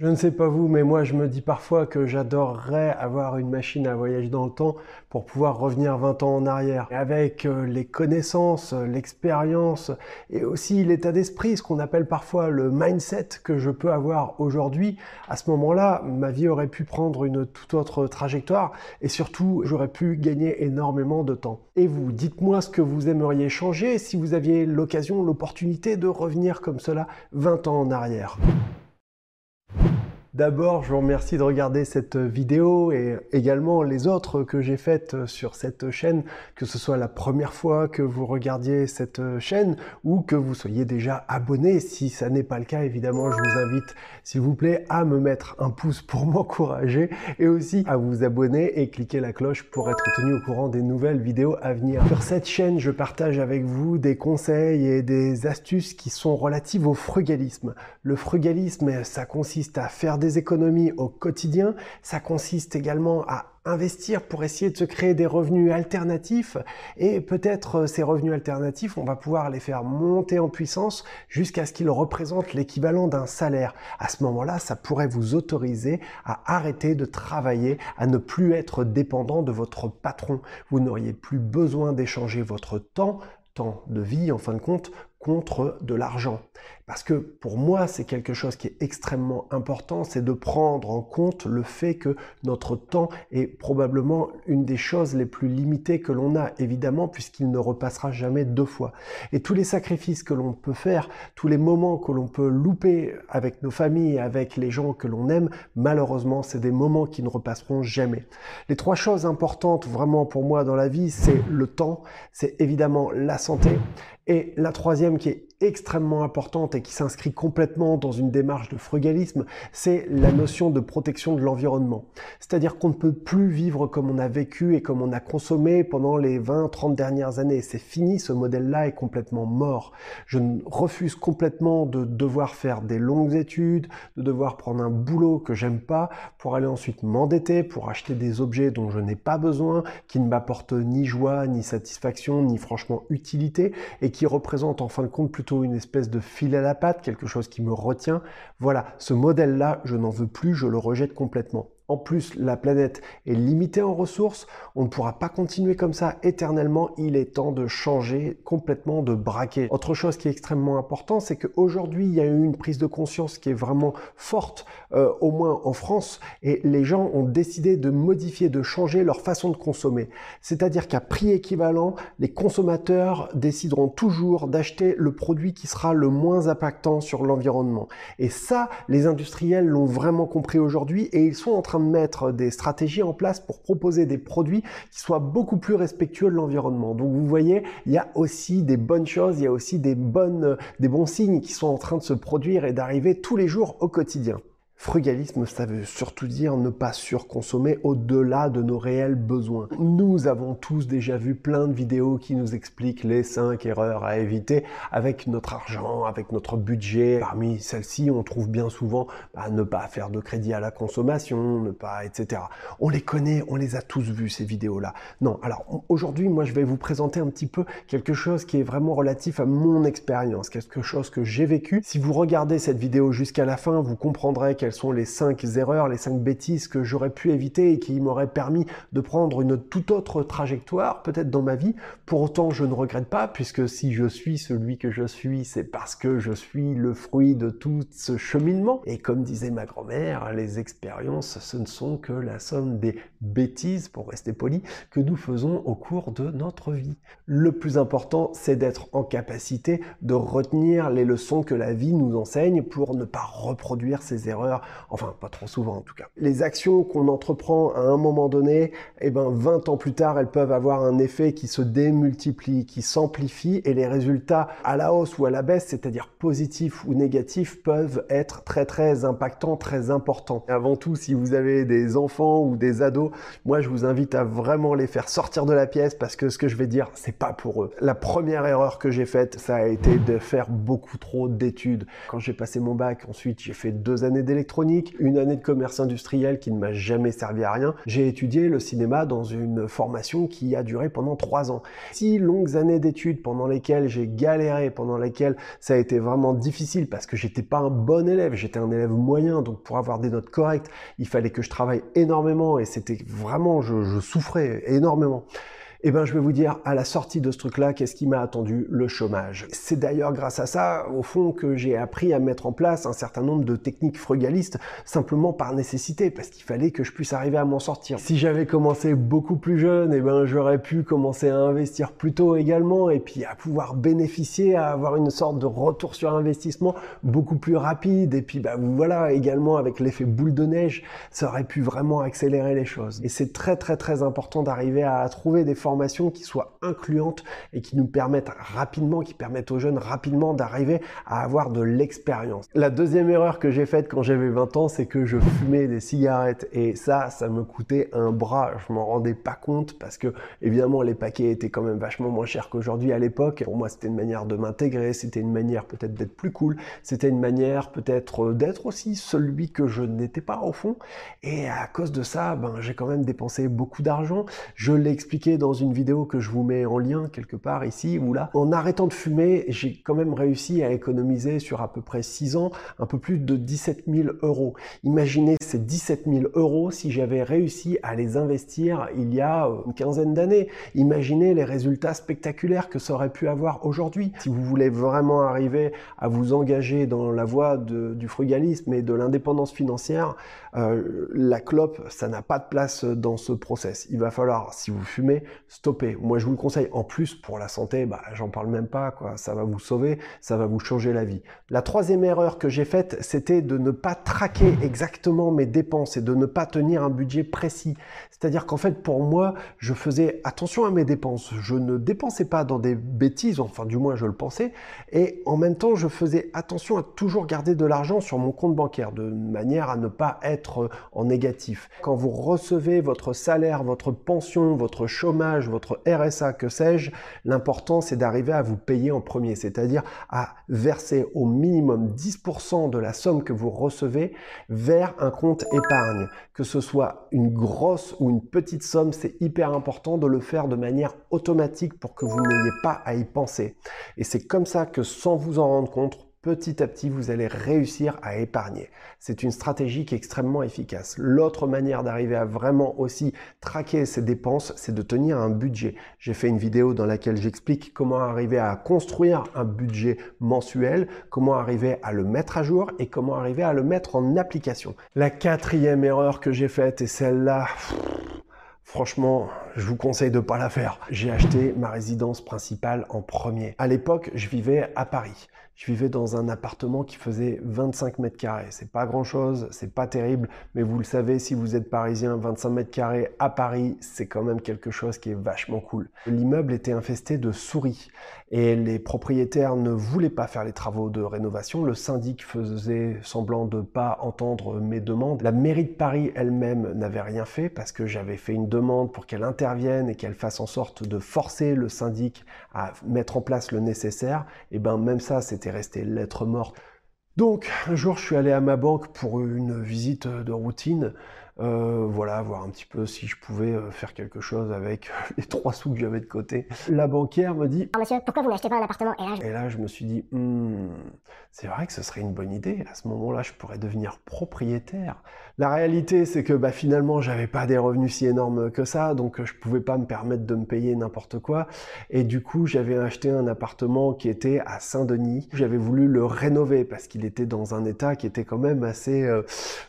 [0.00, 3.50] Je ne sais pas vous, mais moi je me dis parfois que j'adorerais avoir une
[3.50, 4.76] machine à voyage dans le temps
[5.10, 6.86] pour pouvoir revenir 20 ans en arrière.
[6.92, 9.90] Avec euh, les connaissances, l'expérience
[10.30, 14.98] et aussi l'état d'esprit, ce qu'on appelle parfois le mindset que je peux avoir aujourd'hui,
[15.28, 18.70] à ce moment-là, ma vie aurait pu prendre une toute autre trajectoire
[19.02, 21.58] et surtout j'aurais pu gagner énormément de temps.
[21.74, 26.60] Et vous, dites-moi ce que vous aimeriez changer si vous aviez l'occasion, l'opportunité de revenir
[26.60, 28.38] comme cela 20 ans en arrière.
[30.38, 35.26] D'abord, je vous remercie de regarder cette vidéo et également les autres que j'ai faites
[35.26, 36.22] sur cette chaîne,
[36.54, 40.84] que ce soit la première fois que vous regardiez cette chaîne ou que vous soyez
[40.84, 41.80] déjà abonné.
[41.80, 45.18] Si ça n'est pas le cas, évidemment, je vous invite, s'il vous plaît, à me
[45.18, 49.90] mettre un pouce pour m'encourager et aussi à vous abonner et cliquer la cloche pour
[49.90, 52.06] être tenu au courant des nouvelles vidéos à venir.
[52.06, 56.86] Sur cette chaîne, je partage avec vous des conseils et des astuces qui sont relatives
[56.86, 57.74] au frugalisme.
[58.04, 64.22] Le frugalisme, ça consiste à faire des économies au quotidien, ça consiste également à investir
[64.22, 66.56] pour essayer de se créer des revenus alternatifs
[66.96, 71.66] et peut-être euh, ces revenus alternatifs, on va pouvoir les faire monter en puissance jusqu'à
[71.66, 73.74] ce qu'ils représentent l'équivalent d'un salaire.
[73.98, 78.84] À ce moment-là, ça pourrait vous autoriser à arrêter de travailler, à ne plus être
[78.84, 80.40] dépendant de votre patron.
[80.70, 83.20] Vous n'auriez plus besoin d'échanger votre temps
[83.58, 86.40] temps de vie en fin de compte contre de l'argent.
[86.88, 91.02] Parce que pour moi, c'est quelque chose qui est extrêmement important, c'est de prendre en
[91.02, 96.12] compte le fait que notre temps est probablement une des choses les plus limitées que
[96.12, 98.94] l'on a, évidemment, puisqu'il ne repassera jamais deux fois.
[99.32, 103.14] Et tous les sacrifices que l'on peut faire, tous les moments que l'on peut louper
[103.28, 107.28] avec nos familles, avec les gens que l'on aime, malheureusement, c'est des moments qui ne
[107.28, 108.24] repasseront jamais.
[108.70, 113.10] Les trois choses importantes vraiment pour moi dans la vie, c'est le temps, c'est évidemment
[113.10, 113.78] la santé
[114.26, 118.76] et la troisième qui est extrêmement importante et qui s'inscrit complètement dans une démarche de
[118.76, 122.04] frugalisme, c'est la notion de protection de l'environnement.
[122.38, 125.82] C'est-à-dire qu'on ne peut plus vivre comme on a vécu et comme on a consommé
[125.82, 127.60] pendant les 20, 30 dernières années.
[127.60, 129.92] C'est fini, ce modèle-là est complètement mort.
[130.26, 135.54] Je refuse complètement de devoir faire des longues études, de devoir prendre un boulot que
[135.54, 139.82] j'aime pas pour aller ensuite m'endetter, pour acheter des objets dont je n'ai pas besoin,
[140.06, 143.72] qui ne m'apportent ni joie, ni satisfaction, ni franchement utilité
[144.02, 147.02] et qui représentent en fin de compte plutôt une espèce de fil à la patte,
[147.02, 148.22] quelque chose qui me retient.
[148.60, 151.70] Voilà, ce modèle-là, je n'en veux plus, je le rejette complètement.
[151.88, 156.16] En plus, la planète est limitée en ressources, on ne pourra pas continuer comme ça
[156.22, 159.68] éternellement, il est temps de changer complètement, de braquer.
[159.70, 162.84] Autre chose qui est extrêmement important, c'est qu'aujourd'hui, il y a eu une prise de
[162.84, 167.78] conscience qui est vraiment forte, euh, au moins en France, et les gens ont décidé
[167.78, 170.10] de modifier, de changer leur façon de consommer.
[170.42, 176.48] C'est-à-dire qu'à prix équivalent, les consommateurs décideront toujours d'acheter le produit qui sera le moins
[176.48, 177.88] impactant sur l'environnement.
[178.18, 182.32] Et ça, les industriels l'ont vraiment compris aujourd'hui et ils sont en train de mettre
[182.32, 186.94] des stratégies en place pour proposer des produits qui soient beaucoup plus respectueux de l'environnement.
[186.94, 189.94] Donc vous voyez, il y a aussi des bonnes choses, il y a aussi des
[189.94, 193.48] bonnes, des bons signes qui sont en train de se produire et d'arriver tous les
[193.48, 194.40] jours au quotidien.
[194.80, 199.68] Frugalisme, ça veut surtout dire ne pas surconsommer au-delà de nos réels besoins.
[199.76, 204.18] Nous avons tous déjà vu plein de vidéos qui nous expliquent les 5 erreurs à
[204.18, 204.62] éviter
[204.92, 207.18] avec notre argent, avec notre budget.
[207.18, 211.60] Parmi celles-ci, on trouve bien souvent bah, ne pas faire de crédit à la consommation,
[211.60, 212.42] ne pas, etc.
[212.78, 214.94] On les connaît, on les a tous vus ces vidéos-là.
[215.20, 218.62] Non, alors aujourd'hui, moi, je vais vous présenter un petit peu quelque chose qui est
[218.62, 221.82] vraiment relatif à mon expérience, quelque chose que j'ai vécu.
[221.84, 225.44] Si vous regardez cette vidéo jusqu'à la fin, vous comprendrez quelle quelles sont les cinq
[225.56, 229.56] erreurs, les cinq bêtises que j'aurais pu éviter et qui m'auraient permis de prendre une
[229.56, 231.74] toute autre trajectoire, peut-être dans ma vie.
[232.04, 235.64] Pour autant, je ne regrette pas, puisque si je suis celui que je suis, c'est
[235.64, 238.82] parce que je suis le fruit de tout ce cheminement.
[238.84, 243.88] Et comme disait ma grand-mère, les expériences, ce ne sont que la somme des bêtises,
[243.88, 246.98] pour rester poli, que nous faisons au cours de notre vie.
[247.24, 252.18] Le plus important, c'est d'être en capacité de retenir les leçons que la vie nous
[252.18, 254.57] enseigne pour ne pas reproduire ces erreurs
[254.90, 256.06] enfin pas trop souvent en tout cas.
[256.16, 260.30] Les actions qu'on entreprend à un moment donné, eh ben 20 ans plus tard, elles
[260.30, 265.18] peuvent avoir un effet qui se démultiplie, qui s'amplifie et les résultats à la hausse
[265.18, 270.44] ou à la baisse, c'est-à-dire positifs ou négatifs, peuvent être très très impactants, très importants.
[270.48, 273.10] Avant tout, si vous avez des enfants ou des ados,
[273.44, 276.38] moi je vous invite à vraiment les faire sortir de la pièce parce que ce
[276.38, 277.70] que je vais dire, c'est pas pour eux.
[277.80, 281.86] La première erreur que j'ai faite, ça a été de faire beaucoup trop d'études.
[282.08, 284.47] Quand j'ai passé mon bac, ensuite j'ai fait deux années d'électricité
[284.98, 287.74] une année de commerce industriel qui ne m'a jamais servi à rien.
[287.86, 291.62] J'ai étudié le cinéma dans une formation qui a duré pendant trois ans.
[291.92, 296.88] Six longues années d'études pendant lesquelles j'ai galéré, pendant lesquelles ça a été vraiment difficile
[296.88, 300.10] parce que j'étais pas un bon élève, j'étais un élève moyen, donc pour avoir des
[300.10, 305.24] notes correctes, il fallait que je travaille énormément et c'était vraiment, je souffrais énormément.
[305.84, 308.20] Eh ben, je vais vous dire, à la sortie de ce truc-là, qu'est-ce qui m'a
[308.20, 309.46] attendu Le chômage.
[309.52, 312.92] C'est d'ailleurs grâce à ça, au fond, que j'ai appris à mettre en place un
[312.92, 317.36] certain nombre de techniques frugalistes, simplement par nécessité, parce qu'il fallait que je puisse arriver
[317.36, 318.00] à m'en sortir.
[318.00, 322.34] Si j'avais commencé beaucoup plus jeune, eh ben, j'aurais pu commencer à investir plus tôt
[322.34, 327.36] également, et puis à pouvoir bénéficier, à avoir une sorte de retour sur investissement beaucoup
[327.36, 330.82] plus rapide, et puis, bah, voilà, également avec l'effet boule de neige,
[331.12, 333.00] ça aurait pu vraiment accélérer les choses.
[333.04, 335.54] Et c'est très, très, très important d'arriver à trouver des
[336.12, 341.22] qui soient incluantes et qui nous permettent rapidement, qui permettent aux jeunes rapidement d'arriver à
[341.22, 342.48] avoir de l'expérience.
[342.54, 345.80] La deuxième erreur que j'ai faite quand j'avais 20 ans, c'est que je fumais des
[345.80, 348.52] cigarettes et ça, ça me coûtait un bras.
[348.66, 350.12] Je m'en rendais pas compte parce que
[350.42, 353.42] évidemment les paquets étaient quand même vachement moins chers qu'aujourd'hui à l'époque.
[353.44, 357.08] Pour moi, c'était une manière de m'intégrer, c'était une manière peut-être d'être plus cool, c'était
[357.08, 360.76] une manière peut-être d'être aussi celui que je n'étais pas au fond.
[361.22, 364.26] Et à cause de ça, ben j'ai quand même dépensé beaucoup d'argent.
[364.54, 367.98] Je l'ai expliqué dans une vidéo que je vous mets en lien quelque part ici
[367.98, 368.30] ou là.
[368.34, 372.36] En arrêtant de fumer, j'ai quand même réussi à économiser sur à peu près 6
[372.36, 374.54] ans un peu plus de 17 000 euros.
[374.84, 379.74] Imaginez ces 17 000 euros si j'avais réussi à les investir il y a une
[379.74, 380.48] quinzaine d'années.
[380.74, 384.12] Imaginez les résultats spectaculaires que ça aurait pu avoir aujourd'hui.
[384.20, 388.92] Si vous voulez vraiment arriver à vous engager dans la voie du frugalisme et de
[388.94, 390.16] l'indépendance financière,
[390.56, 393.86] euh, la clope, ça n'a pas de place dans ce process.
[393.90, 395.96] Il va falloir, si vous fumez, stopper.
[396.00, 396.68] Moi, je vous le conseille.
[396.72, 398.94] En plus, pour la santé, bah, j'en parle même pas.
[399.16, 401.22] Ça va vous sauver, ça va vous changer la vie.
[401.50, 406.02] La troisième erreur que j'ai faite, c'était de ne pas traquer exactement mes dépenses et
[406.02, 407.76] de ne pas tenir un budget précis.
[408.10, 411.32] C'est-à-dire qu'en fait, pour moi, je faisais attention à mes dépenses.
[411.40, 414.52] Je ne dépensais pas dans des bêtises, enfin, du moins, je le pensais.
[414.92, 418.54] Et en même temps, je faisais attention à toujours garder de l'argent sur mon compte
[418.54, 421.70] bancaire, de manière à ne pas être en négatif.
[421.80, 426.90] Quand vous recevez votre salaire, votre pension, votre chômage, votre RSA, que sais-je,
[427.24, 432.78] l'important c'est d'arriver à vous payer en premier, c'est-à-dire à verser au minimum 10% de
[432.78, 434.12] la somme que vous recevez
[434.48, 436.08] vers un compte épargne.
[436.34, 440.48] Que ce soit une grosse ou une petite somme, c'est hyper important de le faire
[440.48, 443.56] de manière automatique pour que vous n'ayez pas à y penser.
[443.96, 447.26] Et c'est comme ça que sans vous en rendre compte, petit à petit, vous allez
[447.26, 448.68] réussir à épargner.
[448.98, 450.96] C'est une stratégie qui est extrêmement efficace.
[450.98, 455.74] L'autre manière d'arriver à vraiment aussi traquer ses dépenses, c'est de tenir un budget.
[455.98, 461.34] J'ai fait une vidéo dans laquelle j'explique comment arriver à construire un budget mensuel, comment
[461.34, 464.74] arriver à le mettre à jour et comment arriver à le mettre en application.
[464.94, 467.46] La quatrième erreur que j'ai faite, et celle-là,
[468.68, 470.80] Franchement, je vous conseille de ne pas la faire.
[470.90, 473.54] J'ai acheté ma résidence principale en premier.
[473.58, 475.28] À l'époque, je vivais à Paris.
[475.58, 478.46] Je vivais dans un appartement qui faisait 25 mètres carrés.
[478.50, 482.16] C'est pas grand chose, c'est pas terrible, mais vous le savez, si vous êtes parisien,
[482.16, 485.90] 25 mètres carrés à Paris, c'est quand même quelque chose qui est vachement cool.
[486.06, 487.90] L'immeuble était infesté de souris
[488.30, 491.64] et les propriétaires ne voulaient pas faire les travaux de rénovation.
[491.64, 495.22] Le syndic faisait semblant de pas entendre mes demandes.
[495.22, 499.06] La mairie de Paris elle-même n'avait rien fait parce que j'avais fait une demande pour
[499.06, 503.60] qu'elle et qu'elle fasse en sorte de forcer le syndic à mettre en place le
[503.60, 504.26] nécessaire.
[504.50, 506.56] Et ben même ça, c'était resté lettre morte.
[507.16, 510.94] Donc, un jour, je suis allé à ma banque pour une visite de routine.
[511.40, 515.24] Euh, voilà, voir un petit peu si je pouvais euh, faire quelque chose avec les
[515.24, 516.48] trois sous que j'avais de côté.
[516.68, 519.22] La banquière me dit oh, monsieur, pourquoi vous n'achetez pas un appartement et là, je...
[519.22, 520.68] et là, je me suis dit hmm,
[521.30, 522.64] c'est vrai que ce serait une bonne idée.
[522.68, 525.02] À ce moment-là, je pourrais devenir propriétaire.
[525.38, 529.22] La réalité, c'est que bah, finalement, j'avais pas des revenus si énormes que ça, donc
[529.22, 531.46] je pouvais pas me permettre de me payer n'importe quoi.
[531.90, 535.28] Et du coup, j'avais acheté un appartement qui était à Saint-Denis.
[535.32, 539.04] J'avais voulu le rénover parce qu'il était dans un état qui était quand même assez
[539.04, 539.22] euh,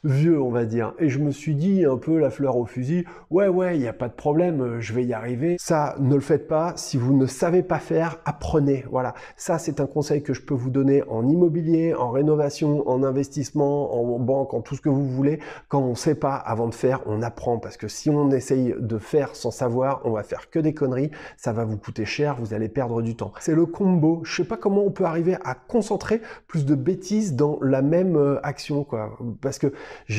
[0.03, 0.93] vieux, on va dire.
[0.97, 3.87] Et je me suis dit un peu la fleur au fusil, ouais ouais, il n'y
[3.87, 5.57] a pas de problème, euh, je vais y arriver.
[5.59, 6.73] Ça, ne le faites pas.
[6.75, 8.85] Si vous ne savez pas faire, apprenez.
[8.89, 13.03] Voilà, ça c'est un conseil que je peux vous donner en immobilier, en rénovation, en
[13.03, 16.73] investissement, en banque, en tout ce que vous voulez quand on sait pas avant de
[16.73, 20.49] faire, on apprend parce que si on essaye de faire sans savoir, on va faire
[20.49, 23.31] que des conneries, ça va vous coûter cher, vous allez perdre du temps.
[23.39, 24.21] C'est le combo.
[24.23, 28.15] Je sais pas comment on peut arriver à concentrer plus de bêtises dans la même
[28.15, 29.17] euh, action quoi.
[29.41, 29.73] Parce que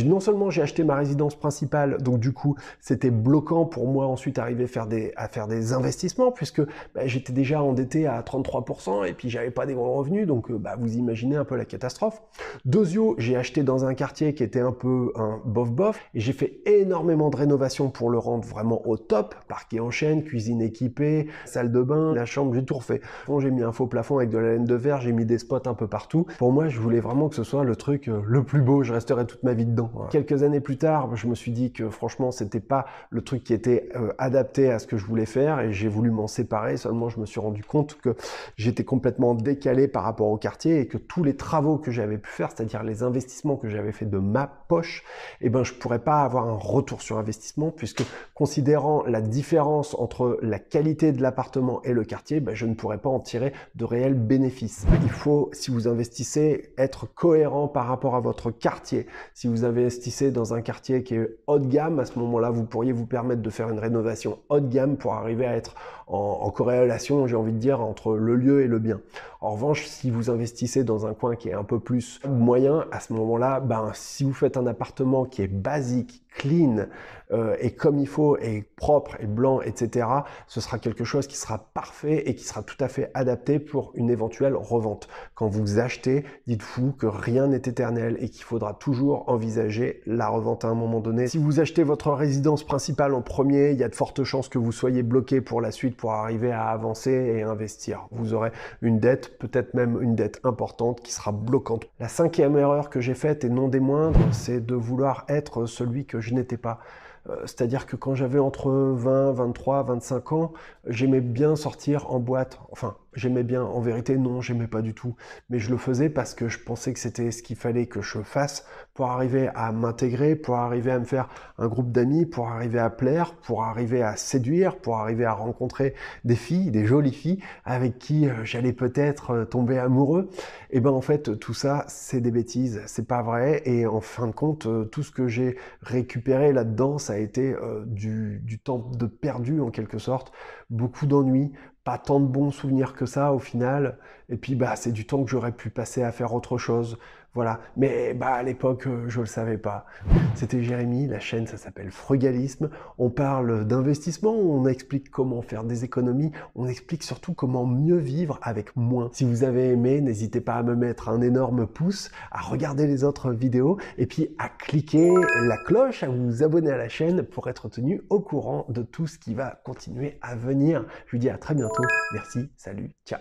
[0.04, 4.06] non seulement j'ai acheté ma résidence résidence principale, donc du coup, c'était bloquant pour moi
[4.06, 4.64] ensuite arriver
[5.16, 6.62] à faire des, investissements, puisque
[6.94, 10.58] bah, j'étais déjà endetté à 33%, et puis j'avais pas des gros revenus, donc euh,
[10.58, 12.22] bah, vous imaginez un peu la catastrophe.
[12.64, 16.60] Dosio, j'ai acheté dans un quartier qui était un peu un bof-bof, et j'ai fait
[16.66, 21.70] énormément de rénovation pour le rendre vraiment au top, parquet en chaîne, cuisine équipée, salle
[21.70, 23.00] de bain, la chambre, j'ai tout refait.
[23.26, 25.38] Bon, j'ai mis un faux plafond avec de la laine de verre, j'ai mis des
[25.38, 26.26] spots un peu partout.
[26.38, 28.92] Pour moi, je voulais vraiment que ce soit le truc euh, le plus beau, je
[28.92, 29.90] resterai toute ma vie dedans.
[30.10, 33.52] Quelques années plus tard, je me suis dit que franchement, c'était pas le truc qui
[33.52, 36.76] était euh, adapté à ce que je voulais faire et j'ai voulu m'en séparer.
[36.76, 38.16] Seulement, je me suis rendu compte que
[38.56, 42.30] j'étais complètement décalé par rapport au quartier et que tous les travaux que j'avais pu
[42.30, 45.04] faire, c'est-à-dire les investissements que j'avais fait de ma poche,
[45.40, 48.02] eh ben, je pourrais pas avoir un retour sur investissement puisque
[48.34, 52.98] considérant la différence entre la qualité de l'appartement et le quartier, ben, je ne pourrais
[52.98, 54.86] pas en tirer de réels bénéfices.
[55.02, 59.06] Il faut, si vous investissez, être cohérent par rapport à votre quartier.
[59.34, 62.64] Si vous investissez dans un quartier qui est haut de gamme, à ce moment-là, vous
[62.64, 65.74] pourriez vous permettre de faire une rénovation haut de gamme pour arriver à être
[66.06, 69.00] en, corrélation, j'ai envie de dire, entre le lieu et le bien.
[69.40, 72.98] En revanche, si vous investissez dans un coin qui est un peu plus moyen, à
[72.98, 76.86] ce moment-là, ben, si vous faites un appartement qui est basique, clean
[77.32, 80.06] euh, et comme il faut et propre et blanc, etc.,
[80.46, 83.92] ce sera quelque chose qui sera parfait et qui sera tout à fait adapté pour
[83.94, 85.08] une éventuelle revente.
[85.34, 90.64] Quand vous achetez, dites-vous que rien n'est éternel et qu'il faudra toujours envisager la revente
[90.64, 91.28] à un moment donné.
[91.28, 94.58] Si vous achetez votre résidence principale en premier, il y a de fortes chances que
[94.58, 98.06] vous soyez bloqué pour la suite pour arriver à avancer et investir.
[98.10, 98.50] Vous aurez
[98.82, 101.86] une dette, peut-être même une dette importante qui sera bloquante.
[101.98, 106.06] La cinquième erreur que j'ai faite et non des moindres, c'est de vouloir être celui
[106.06, 106.80] que je n'étais pas.
[107.28, 110.52] Euh, c'est-à-dire que quand j'avais entre 20, 23, 25 ans,
[110.86, 112.58] j'aimais bien sortir en boîte.
[112.70, 113.62] Enfin, j'aimais bien.
[113.62, 115.14] En vérité, non, j'aimais pas du tout.
[115.50, 118.20] Mais je le faisais parce que je pensais que c'était ce qu'il fallait que je
[118.22, 122.78] fasse pour arriver à m'intégrer, pour arriver à me faire un groupe d'amis, pour arriver
[122.78, 127.40] à plaire, pour arriver à séduire, pour arriver à rencontrer des filles, des jolies filles
[127.64, 130.30] avec qui euh, j'allais peut-être euh, tomber amoureux.
[130.70, 133.62] Et eh ben en fait, tout ça, c'est des bêtises, c'est pas vrai.
[133.64, 137.54] Et en fin de compte, tout ce que j'ai récupéré là-dedans, ça a été
[137.86, 140.32] du, du temps de perdu en quelque sorte
[140.70, 141.52] beaucoup d'ennuis,
[141.84, 143.98] pas tant de bons souvenirs que ça au final.
[144.28, 146.98] Et puis bah c'est du temps que j'aurais pu passer à faire autre chose.
[147.34, 147.60] Voilà.
[147.76, 149.86] Mais bah à l'époque, euh, je le savais pas.
[150.34, 152.70] C'était Jérémy, la chaîne ça s'appelle Frugalisme.
[152.98, 158.38] On parle d'investissement, on explique comment faire des économies, on explique surtout comment mieux vivre
[158.42, 159.10] avec moins.
[159.12, 163.04] Si vous avez aimé, n'hésitez pas à me mettre un énorme pouce, à regarder les
[163.04, 167.48] autres vidéos et puis à cliquer la cloche, à vous abonner à la chaîne pour
[167.48, 170.84] être tenu au courant de tout ce qui va continuer à venir.
[171.06, 171.84] Je vous dis à très bientôt.
[172.12, 173.20] Merci, salut, ciao.